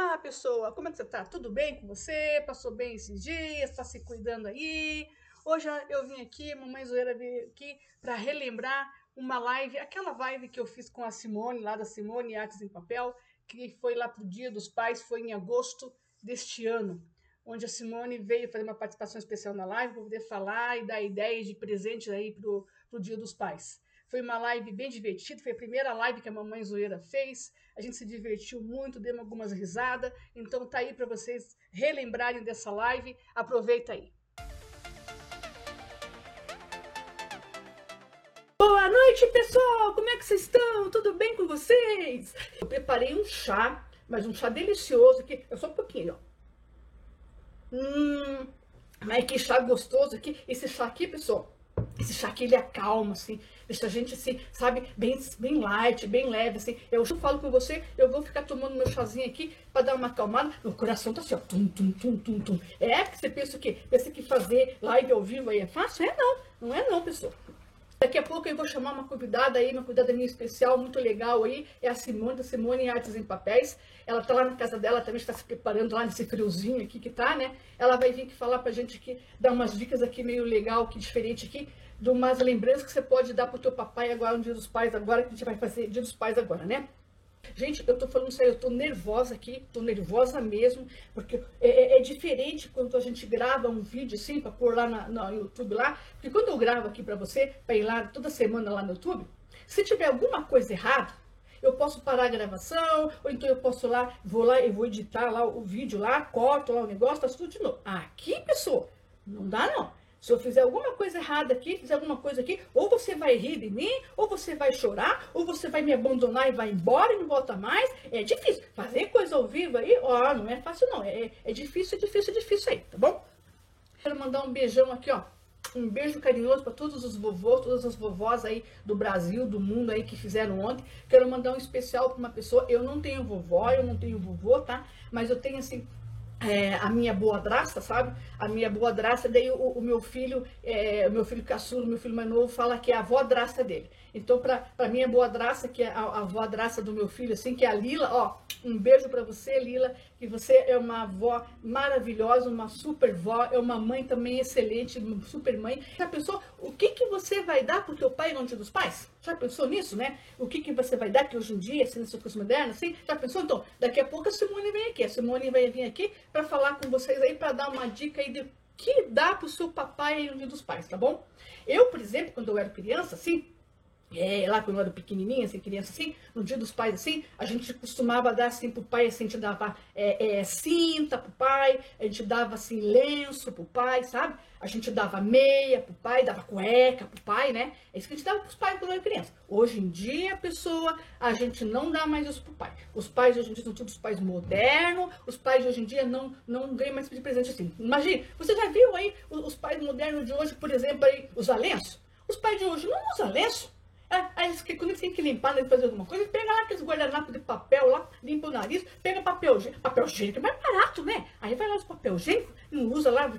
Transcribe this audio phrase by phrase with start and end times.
[0.00, 1.24] Olá, pessoa, como é que você tá?
[1.24, 2.40] Tudo bem com você?
[2.46, 3.74] Passou bem esses dias?
[3.74, 5.08] Tá se cuidando aí?
[5.44, 10.60] Hoje eu vim aqui, mamãe zoeira veio aqui para relembrar uma live, aquela live que
[10.60, 13.12] eu fiz com a Simone, lá da Simone Artes em Papel,
[13.48, 17.04] que foi lá pro Dia dos Pais, foi em agosto deste ano,
[17.44, 21.02] onde a Simone veio fazer uma participação especial na live para poder falar e dar
[21.02, 23.82] ideias de presente aí pro, pro Dia dos Pais.
[24.08, 27.52] Foi uma live bem divertida, foi a primeira live que a Mamãe Zoeira fez.
[27.76, 30.10] A gente se divertiu muito, demos algumas risadas.
[30.34, 33.14] Então tá aí para vocês relembrarem dessa live.
[33.34, 34.10] Aproveita aí.
[38.58, 39.94] Boa noite, pessoal!
[39.94, 40.90] Como é que vocês estão?
[40.90, 42.34] Tudo bem com vocês?
[42.58, 45.44] Eu preparei um chá, mas um chá delicioso aqui.
[45.50, 47.76] É só um pouquinho, ó.
[47.76, 48.46] Hum,
[49.04, 50.42] mas que chá gostoso aqui.
[50.48, 51.57] Esse chá aqui, pessoal,
[51.98, 56.28] esse chá aqui ele acalma, assim, deixa a gente assim, sabe, bem, bem light, bem
[56.28, 56.76] leve, assim.
[56.90, 60.52] Eu falo com você, eu vou ficar tomando meu chazinho aqui para dar uma acalmada.
[60.62, 62.60] Meu coração tá assim, ó, tum, tum, tum, tum, tum.
[62.80, 63.78] É que você pensa o quê?
[63.90, 66.04] Pensa que fazer live ao vivo aí é fácil?
[66.04, 67.32] É não, não é não, pessoal.
[68.00, 71.42] Daqui a pouco eu vou chamar uma convidada aí, uma convidada minha especial, muito legal
[71.42, 73.76] aí, é a Simone, da Simone Artes em Papéis.
[74.06, 77.10] Ela tá lá na casa dela, também está se preparando lá nesse friozinho aqui que
[77.10, 77.56] tá, né?
[77.76, 80.96] Ela vai vir aqui falar pra gente aqui, dar umas dicas aqui meio legal, que
[80.96, 81.68] diferente aqui,
[82.00, 84.94] de umas lembranças que você pode dar pro teu papai agora no Dia dos Pais,
[84.94, 86.88] agora que a gente vai fazer Dia dos Pais agora, né?
[87.54, 91.98] Gente, eu tô falando sério, eu tô nervosa aqui, tô nervosa mesmo, porque é, é,
[91.98, 95.74] é diferente quando a gente grava um vídeo assim, pra pôr lá na, no YouTube
[95.74, 98.92] lá, porque quando eu gravo aqui pra você, pra ir lá toda semana lá no
[98.92, 99.26] YouTube,
[99.66, 101.12] se tiver alguma coisa errada,
[101.60, 105.30] eu posso parar a gravação, ou então eu posso lá, vou lá e vou editar
[105.30, 107.78] lá o vídeo lá, corto lá o negócio, tá tudo de novo.
[107.84, 108.88] Aqui, pessoa,
[109.26, 109.97] não dá não.
[110.20, 113.58] Se eu fizer alguma coisa errada aqui, fizer alguma coisa aqui, ou você vai rir
[113.58, 117.18] de mim, ou você vai chorar, ou você vai me abandonar e vai embora e
[117.18, 117.88] não volta mais.
[118.10, 118.64] É difícil.
[118.74, 121.02] Fazer coisa ao vivo aí, ó, não é fácil não.
[121.04, 123.24] É, é difícil, é difícil, é difícil aí, tá bom?
[124.02, 125.22] Quero mandar um beijão aqui, ó.
[125.76, 129.90] Um beijo carinhoso para todos os vovôs, todas as vovós aí do Brasil, do mundo
[129.90, 130.84] aí que fizeram ontem.
[131.08, 132.64] Quero mandar um especial para uma pessoa.
[132.68, 134.86] Eu não tenho vovó, eu não tenho vovô, tá?
[135.12, 135.86] Mas eu tenho assim
[136.40, 138.16] é, a minha boa draça, sabe?
[138.38, 141.98] A minha boa draça, daí o, o meu filho, é, o meu filho caçulo, meu
[141.98, 143.90] filho mais novo, fala que é a avó draça dele.
[144.14, 147.54] Então, para minha boa draça, que é a, a avó draça do meu filho, assim,
[147.54, 151.44] que é a Lila, ó, um beijo para você, Lila, que você é uma avó
[151.62, 155.82] maravilhosa, uma super vó, é uma mãe também excelente, super mãe.
[155.96, 159.08] Já pensou o que, que você vai dar pro teu pai no dia dos pais?
[159.28, 160.18] Já pensou nisso, né?
[160.38, 162.96] O que, que você vai dar, que hoje em dia, assim, nessa coisa moderna, assim?
[163.06, 163.42] Já pensou?
[163.42, 165.04] Então, daqui a pouco a Simone vem aqui.
[165.04, 168.32] A Simone vai vir aqui para falar com vocês aí, para dar uma dica aí
[168.32, 171.26] de que dá pro seu papai no dia dos pais, tá bom?
[171.66, 173.44] Eu, por exemplo, quando eu era criança, assim,
[174.14, 177.44] é, lá quando eu era pequenininha, assim, criança assim, no dia dos pais assim, a
[177.44, 181.80] gente costumava dar assim pro pai, assim, a gente dava é, é, cinta pro pai,
[181.98, 184.34] a gente dava assim lenço pro pai, sabe?
[184.60, 187.72] A gente dava meia pro pai, dava cueca pro pai, né?
[187.92, 189.32] É isso que a gente dava pros pais quando era criança.
[189.48, 192.72] Hoje em dia, pessoa, a gente não dá mais isso pro pai.
[192.92, 196.34] Os pais hoje em dia são todos pais modernos, os pais hoje em dia não,
[196.46, 197.72] não ganham mais de presente assim.
[197.78, 201.56] Imagina, você já viu aí os, os pais modernos de hoje, por exemplo, aí, usar
[201.56, 202.02] lenço?
[202.26, 203.77] Os pais de hoje não usam lenço.
[204.10, 207.40] Aí quando eles têm que limpar, né, fazer alguma coisa, pega lá aqueles guardanapos de
[207.40, 211.26] papel lá, limpa o nariz, pega papel, papel higiênico, é mais barato, né?
[211.40, 213.30] Aí vai lá os papel higiênico, não usa lá,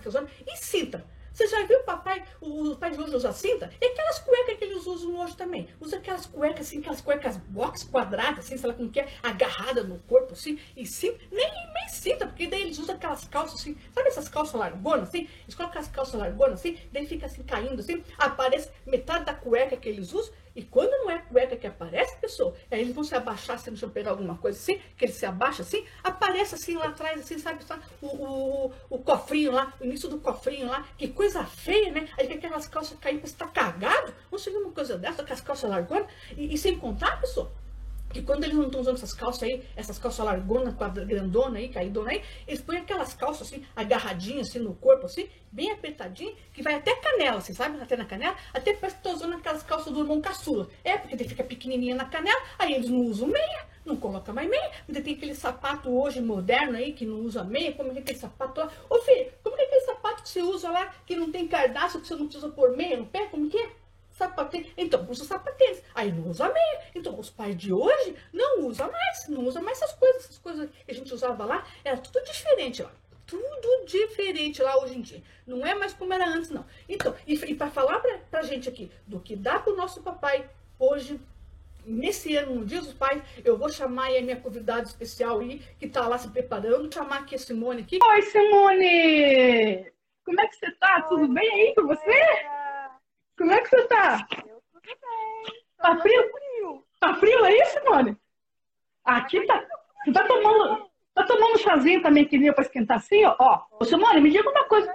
[0.48, 1.06] e cinta.
[1.34, 3.72] Você já viu o papai, o, pai de hoje usa cinta?
[3.80, 5.70] E aquelas cuecas que eles usam hoje também.
[5.80, 9.84] Usa aquelas cuecas assim, aquelas cuecas box quadradas, assim, sei lá como que é, agarrada
[9.84, 11.50] no corpo, assim, e sim, nem,
[11.90, 15.28] nem cinta, porque daí eles usam aquelas calças assim, sabe essas calças largonas, assim?
[15.44, 19.76] Eles colocam as calças largonas assim, daí fica assim caindo, assim, aparece metade da cueca
[19.76, 23.16] que eles usam, e quando não é cueca que aparece, pessoa, aí eles vão se
[23.16, 26.76] abaixar, se eles vão pegar alguma coisa assim, que ele se abaixa assim, aparece assim
[26.76, 30.86] lá atrás, assim, sabe, sabe o, o, o, cofrinho lá, o início do cofrinho lá,
[30.98, 32.08] que coisa feia, né?
[32.18, 35.70] Aí aquelas calças caindo, você tá cagado, vamos seguir uma coisa dessa, com as calças
[35.70, 37.52] largonas, e, e sem contar, pessoa,
[38.10, 40.74] que quando eles não estão usando essas calças aí, essas calças largonas,
[41.06, 45.72] grandona aí, caidona aí, eles põem aquelas calças assim, agarradinhas assim no corpo, assim, bem
[45.72, 47.80] apertadinho, que vai até canela, assim, sabe?
[47.82, 50.70] Até na canela, até parece que estão usando aquelas calças do irmão caçula.
[50.84, 54.50] É, porque ele fica pequenininha na canela, aí eles não usam meia, não colocam mais
[54.50, 58.00] meia, ainda tem aquele sapato hoje moderno aí, que não usa meia, como é que
[58.00, 58.72] é aquele sapato lá?
[58.90, 62.08] Ô filho, como é aquele sapato que você usa lá, que não tem cardápio, que
[62.08, 63.70] você não precisa pôr meia no pé, como que é?
[64.20, 64.72] Sapatênis.
[64.78, 65.82] Então, usa sapatênis.
[65.96, 66.82] Aí não usa meia.
[66.94, 69.28] Então, os pais de hoje não usam mais.
[69.30, 70.26] Não usam mais essas coisas.
[70.26, 72.92] Essas coisas que a gente usava lá, era tudo diferente lá.
[73.26, 75.24] Tudo diferente lá hoje em dia.
[75.48, 76.66] Não é mais como era antes, não.
[76.88, 80.50] Então, e, e para falar pra, pra gente aqui do que dá pro nosso papai
[80.78, 81.20] hoje,
[81.86, 85.62] nesse ano, no Dia dos Pais, eu vou chamar aí a minha convidada especial aí,
[85.80, 88.00] que está lá se preparando, vou chamar aqui a Simone aqui.
[88.04, 89.92] Oi, Simone!
[90.26, 91.02] Como é que você tá?
[91.04, 92.59] Tudo bem aí com você?
[93.40, 94.28] Como é que você tá?
[94.46, 95.64] Eu tudo bem.
[95.78, 96.30] Tá frio?
[96.30, 96.86] frio?
[97.00, 98.18] Tá frio aí, Simone?
[99.06, 99.66] Aqui tá.
[100.04, 103.38] Você tá tomando, tá tomando um chazinho também que nem pra esquentar assim, ó?
[103.40, 103.86] ó.
[103.86, 104.94] Simone, me diga uma coisa.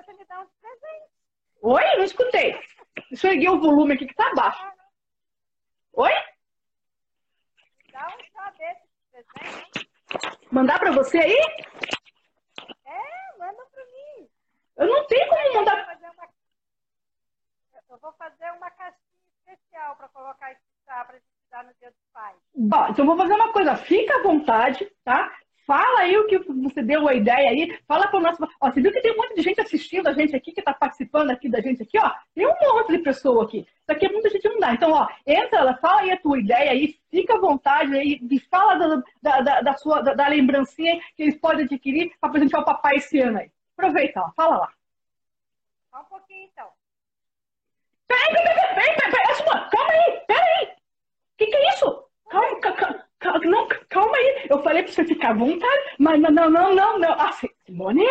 [1.62, 1.82] Oi?
[1.96, 2.60] Não escutei.
[3.08, 4.62] Deixa eu erguer o volume aqui que tá baixo.
[5.94, 6.12] Oi?
[7.92, 9.90] Dá um chá desse presente.
[10.50, 11.38] Mandar pra você aí?
[12.84, 14.28] É, manda pra mim.
[14.76, 15.94] Eu não tenho como mandar.
[17.94, 18.98] Eu vou fazer uma caixinha
[19.38, 22.36] especial pra colocar esse chá pra gente dar no dia dos pais.
[22.72, 25.32] Ó, então eu vou fazer uma coisa, fica à vontade, tá?
[25.64, 28.42] Fala aí o que você deu a ideia aí, fala para o nosso.
[28.60, 30.74] Ó, você viu que tem um monte de gente assistindo a gente aqui, que está
[30.74, 32.10] participando aqui da gente aqui, ó.
[32.34, 33.60] Tem um monte de pessoa aqui.
[33.60, 34.74] Isso aqui é muita gente não dá.
[34.74, 38.40] Então, ó, entra, ela fala aí a tua ideia aí, fica à vontade aí, e
[38.40, 42.60] fala da, da, da, da sua da, da lembrancinha que eles podem adquirir para presentear
[42.60, 43.50] o papai esse ano aí.
[43.78, 44.72] Aproveita, ó, fala lá.
[45.90, 46.68] Só um pouquinho então.
[48.14, 50.68] Peraí, peraí, peraí, peraí, peraí, Simone, calma aí, peraí.
[51.36, 52.04] Que, que é isso?
[52.30, 54.46] Calma, calma, calma, não, calma aí.
[54.48, 57.12] Eu falei pra você ficar à vontade, mas não, não, não, não, não.
[57.12, 57.32] Ah,
[57.66, 58.06] Simone,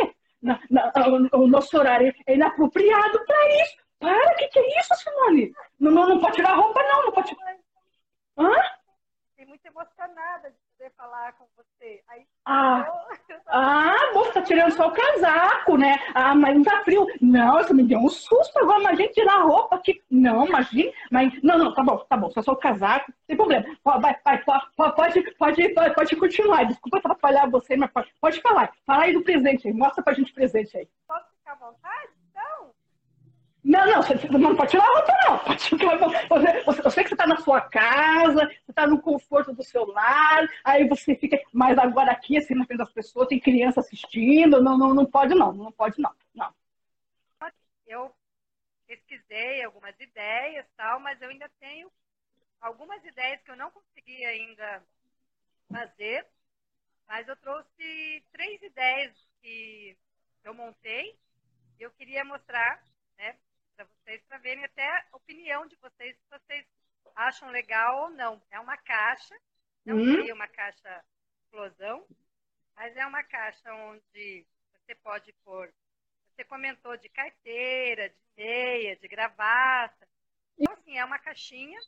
[1.31, 3.77] o, o nosso horário é inapropriado pra isso.
[3.99, 5.53] Para, que, que é isso, Simone?
[5.79, 7.35] Não, não, não pode tirar a roupa, não, não pode.
[8.37, 8.49] Hã?
[9.43, 12.01] Fiquei muito emocionada de poder falar com você.
[12.07, 12.85] Aí, Ah.
[12.87, 15.99] eu, Ah, moça, tá tirando só o casaco, né?
[16.15, 17.05] Ah, mas não tá frio.
[17.21, 20.01] Não, você me deu um susto agora, imagina tirar a roupa aqui.
[20.09, 20.91] Não, imagina.
[21.11, 23.65] Mas, não, não, tá bom, tá bom, só só o casaco, tem problema.
[23.83, 24.43] Vai, vai, pode,
[24.77, 26.63] pode, pode, pode continuar.
[26.63, 28.71] Desculpa atrapalhar você, mas pode, pode falar.
[28.85, 30.87] Fala aí do presente aí, mostra pra gente o presente aí.
[31.05, 32.02] posso ficar à vontade?
[33.63, 35.37] Não, não, você não pode tirar a roupa, não.
[35.57, 39.63] Você, você, eu sei que você está na sua casa, você está no conforto do
[39.63, 41.41] seu lar, aí você fica.
[41.53, 44.61] Mas agora aqui, assim, na frente das pessoas, tem criança assistindo.
[44.61, 45.53] Não, não, não pode, não.
[45.53, 46.13] Não pode, não.
[46.35, 46.53] Não.
[47.87, 48.13] eu
[48.85, 51.89] pesquisei algumas ideias tal, mas eu ainda tenho
[52.59, 54.83] algumas ideias que eu não consegui ainda
[55.71, 56.27] fazer,
[57.07, 59.97] mas eu trouxe três ideias que
[60.43, 61.17] eu montei
[61.79, 62.83] e eu queria mostrar,
[63.17, 63.35] né,
[63.75, 66.65] para vocês, para verem até a opinião de vocês, se vocês
[67.15, 68.41] acham legal ou não.
[68.49, 69.35] É uma caixa,
[69.85, 70.15] não Hum.
[70.15, 71.05] seria uma caixa
[71.41, 72.07] explosão,
[72.75, 75.73] mas é uma caixa onde você pode pôr
[76.35, 80.07] você comentou de carteira, de meia, de gravata.
[80.57, 81.79] Então, assim, é uma caixinha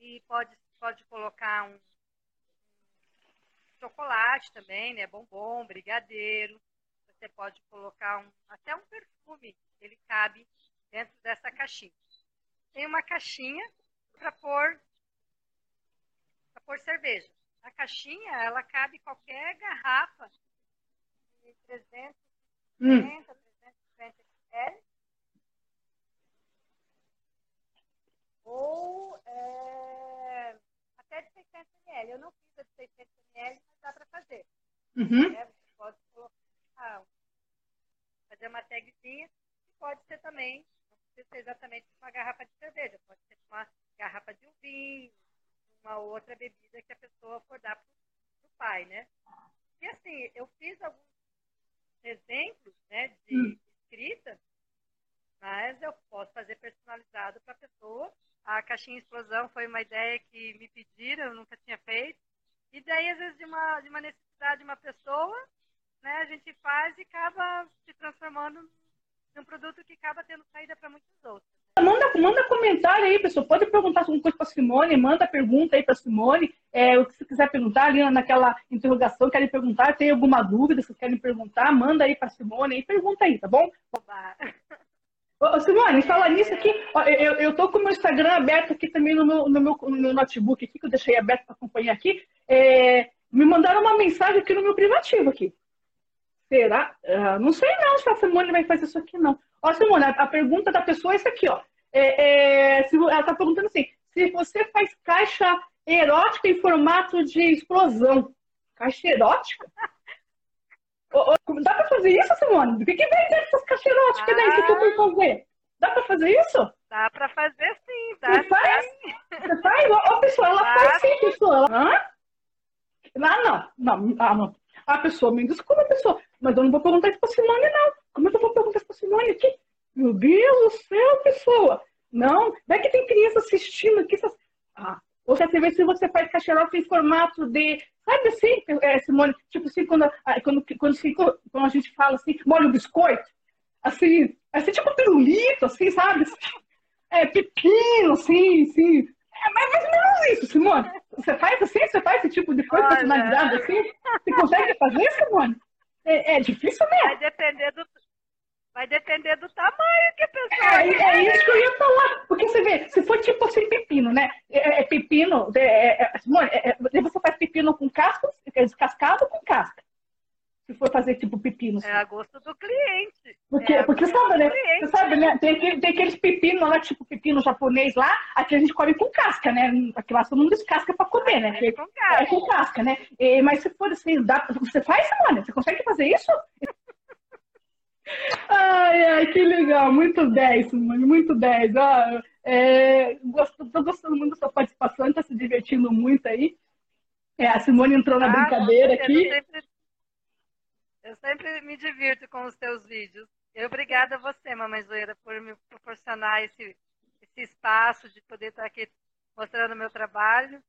[0.00, 1.78] e pode, pode colocar um
[3.78, 5.06] chocolate também, né?
[5.06, 6.60] Bombom, brigadeiro.
[7.06, 10.46] Você pode colocar um, até um perfume, ele cabe
[10.90, 11.92] dentro dessa caixinha.
[12.72, 13.64] Tem uma caixinha
[14.18, 14.80] para pôr
[16.52, 17.30] para pôr cerveja.
[17.62, 20.30] A caixinha, ela cabe qualquer garrafa
[21.42, 22.28] de 300
[22.80, 23.02] Hum.
[23.02, 24.82] 350 ml.
[28.44, 30.56] Ou é,
[30.96, 32.10] até de 600 ml.
[32.12, 34.46] Eu não fiz a de 600 ml, mas dá para fazer.
[34.96, 35.30] Uhum.
[35.32, 35.44] Né?
[35.46, 37.02] Você pode colocar,
[38.28, 39.28] fazer uma tagzinha.
[39.66, 40.64] E pode ser também,
[41.18, 42.98] precisa ser exatamente uma garrafa de cerveja.
[43.06, 43.66] Pode ser uma
[43.98, 45.12] garrafa de um vinho,
[45.82, 47.84] uma outra bebida que a pessoa for dar para
[48.44, 49.06] o pai, né?
[49.80, 51.06] E assim, eu fiz alguns
[52.04, 53.58] exemplos né, de Hum.
[53.82, 54.38] escrita,
[55.40, 58.12] mas eu posso fazer personalizado para a pessoa.
[58.44, 62.18] A caixinha explosão foi uma ideia que me pediram, eu nunca tinha feito.
[62.72, 65.48] E daí, às vezes, de uma, de uma necessidade de uma pessoa,
[66.02, 68.70] né, a gente faz e acaba se transformando
[69.38, 71.48] num produto que acaba tendo saída para muitos outros.
[71.80, 73.46] Manda, manda comentário aí, pessoal.
[73.46, 76.52] Pode perguntar alguma coisa para Simone, manda pergunta aí para Simone.
[76.72, 80.92] É, o que você quiser perguntar ali naquela interrogação, querem perguntar, tem alguma dúvida, se
[80.92, 83.70] querem perguntar, manda aí para Simone aí, pergunta aí, tá bom?
[83.96, 84.36] Oba.
[85.40, 86.74] Ô, ô, Simone, fala nisso aqui.
[86.92, 89.78] ó, eu, eu tô com o meu Instagram aberto aqui também no meu, no meu,
[89.80, 92.20] no meu notebook aqui, que eu deixei aberto para acompanhar aqui.
[92.48, 95.54] É, me mandaram uma mensagem aqui no meu privativo aqui.
[96.48, 96.94] Será?
[97.04, 99.38] Ah, não sei não se a Simone vai fazer isso aqui, não.
[99.62, 101.60] Ó, Simone, a, a pergunta da pessoa é essa aqui, ó.
[101.92, 107.40] É, é, se, ela tá perguntando assim, se você faz caixa erótica em formato de
[107.52, 108.34] explosão.
[108.76, 109.70] Caixa erótica?
[111.62, 112.82] Dá pra fazer isso, Simone?
[112.82, 115.46] O que, que vem dessas caixas eróticas daí que tu vai fazer?
[115.80, 116.72] Dá pra fazer isso?
[116.90, 118.84] Dá para fazer sim, dá Você faz?
[118.84, 119.14] sim.
[119.40, 119.90] Você faz?
[119.90, 120.74] Ó, pessoal, ela Dá.
[120.80, 121.56] faz sim, pessoa.
[121.56, 121.68] Ela...
[121.70, 122.00] Hã?
[123.22, 123.68] Ah, não.
[123.78, 124.56] Não, ah, não.
[124.86, 127.92] A pessoa, me desculpa, pessoa, mas eu não vou perguntar isso pra Simone, não.
[128.12, 129.54] Como é que eu vou perguntar isso pra Simone aqui?
[129.94, 131.82] Meu Deus do céu, pessoa.
[132.12, 134.14] Não, vai que tem criança assistindo aqui.
[134.14, 134.36] essas-
[134.76, 137.78] Ah, Ou você vê se você faz cacherote em formato de.
[138.04, 139.34] Sabe assim, é, Simone?
[139.50, 140.10] Tipo assim, quando,
[140.42, 143.28] quando, quando, assim, quando a gente fala assim, molho biscoito,
[143.82, 146.24] assim, assim, tipo pirulito, assim, sabe?
[147.10, 149.00] É, pepino, assim, assim.
[149.00, 149.80] É mais ou
[150.20, 150.90] menos isso, Simone.
[151.16, 151.80] Você faz assim?
[151.80, 153.82] Você faz esse tipo de coisa personalizada assim?
[153.82, 155.56] Você consegue fazer, Simone?
[156.04, 157.08] É, é difícil mesmo.
[157.08, 157.84] Vai depender do,
[158.78, 160.82] Vai depender do tamanho que a pessoa.
[160.82, 162.26] É, é isso que eu ia falar.
[162.28, 164.30] Porque você vê, se for tipo assim, pepino, né?
[164.48, 165.50] É, é pepino.
[165.56, 166.12] É, é,
[166.52, 169.82] é, é você faz pepino com casca, descascado com casca?
[170.68, 171.80] Se for fazer tipo pepino.
[171.82, 173.38] É a gosto do cliente.
[173.48, 174.50] Porque, é porque sabe, né?
[174.80, 175.38] Você sabe, né?
[175.38, 179.50] Tem, tem aqueles pepinos lá, tipo pepino japonês lá, aqui a gente come com casca,
[179.50, 179.72] né?
[179.96, 181.58] Aqui lá todo mundo descasca pra comer, né?
[181.62, 182.22] É com casca.
[182.22, 182.98] É com casca, né?
[183.18, 185.42] E, mas se for assim, dá, você faz, Simone?
[185.42, 186.30] Você consegue fazer isso?
[188.48, 191.76] Ai, ai, que legal, muito 10, mano, muito 10.
[191.76, 196.56] Ah, é, gosto, tô gostando muito da sua participação, tá se divertindo muito aí.
[197.38, 199.30] É, a Simone entrou na ah, brincadeira aqui.
[201.28, 203.28] Eu sempre, eu me divirto com os teus vídeos.
[203.54, 206.74] E obrigada a você, Mamãe Zoeira, por me proporcionar esse,
[207.20, 208.88] esse espaço de poder estar aqui
[209.36, 210.62] mostrando o meu trabalho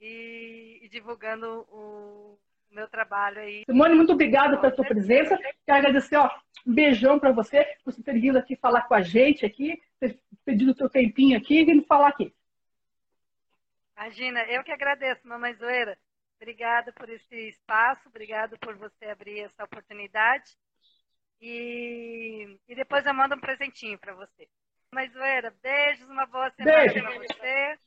[0.00, 2.38] e, e divulgando o,
[2.70, 3.64] meu trabalho aí.
[3.68, 5.36] Simone, muito obrigada pela sua presença.
[5.64, 6.30] Quero agradecer, ó,
[6.64, 10.20] um beijão para você, por você ter vindo aqui falar com a gente aqui, ter
[10.44, 12.32] pedido o seu tempinho aqui e vindo falar aqui.
[13.96, 15.98] Imagina, eu que agradeço, mamãe Zoeira.
[16.40, 20.56] Obrigada por esse espaço, obrigado por você abrir essa oportunidade.
[21.40, 24.48] E, e depois eu mando um presentinho para você.
[24.92, 27.78] Mamãe Zoeira, beijos, uma boa semana para você.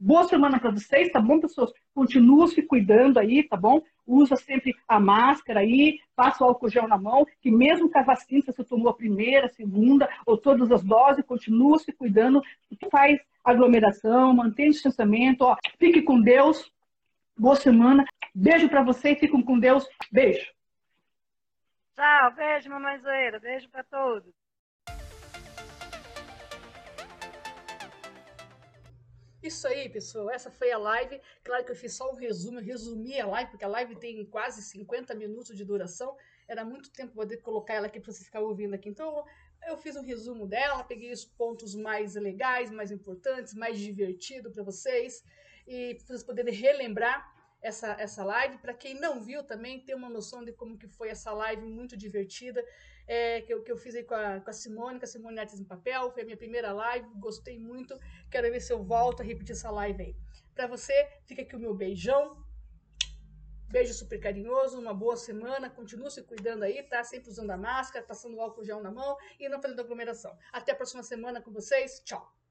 [0.00, 1.70] Boa semana para vocês, tá bom, pessoas?
[1.94, 3.82] Continuam se cuidando aí, tá bom?
[4.06, 8.02] Usa sempre a máscara aí, passa o álcool gel na mão, que mesmo com a
[8.02, 12.42] vacina, se você tomou a primeira, a segunda ou todas as doses, continua se cuidando,
[12.90, 16.72] faz aglomeração, mantém o distanciamento, ó, fique com Deus,
[17.36, 20.52] boa semana, beijo para vocês, fiquem com Deus, beijo.
[21.94, 24.32] Tchau, beijo, mamãe Zoeira, beijo para todos.
[29.42, 30.30] Isso aí, pessoal.
[30.30, 31.20] Essa foi a live.
[31.42, 34.24] Claro que eu fiz só um resumo, eu resumi a live, porque a live tem
[34.24, 36.16] quase 50 minutos de duração.
[36.48, 38.88] Era muito tempo poder colocar ela aqui para você ficar ouvindo aqui.
[38.88, 39.22] Então,
[39.66, 44.62] eu fiz um resumo dela, peguei os pontos mais legais, mais importantes, mais divertido para
[44.62, 45.22] vocês
[45.66, 47.32] e para vocês poderem relembrar
[47.64, 48.58] essa, essa live.
[48.58, 51.96] Para quem não viu também, ter uma noção de como que foi essa live muito
[51.96, 52.64] divertida
[53.06, 55.38] é, que, eu, que eu fiz aí com a, com a Simone, com a Simone
[55.38, 56.10] Artes em Papel.
[56.10, 57.98] Foi a minha primeira live, gostei muito.
[58.30, 60.16] Quero ver se eu volto a repetir essa live aí.
[60.54, 62.42] Para você, fica aqui o meu beijão.
[63.68, 65.68] Beijo super carinhoso, uma boa semana.
[65.68, 67.02] Continue se cuidando aí, tá?
[67.02, 70.36] Sempre usando a máscara, passando o álcool gel na mão e não fazendo aglomeração.
[70.52, 72.00] Até a próxima semana com vocês.
[72.04, 72.43] Tchau!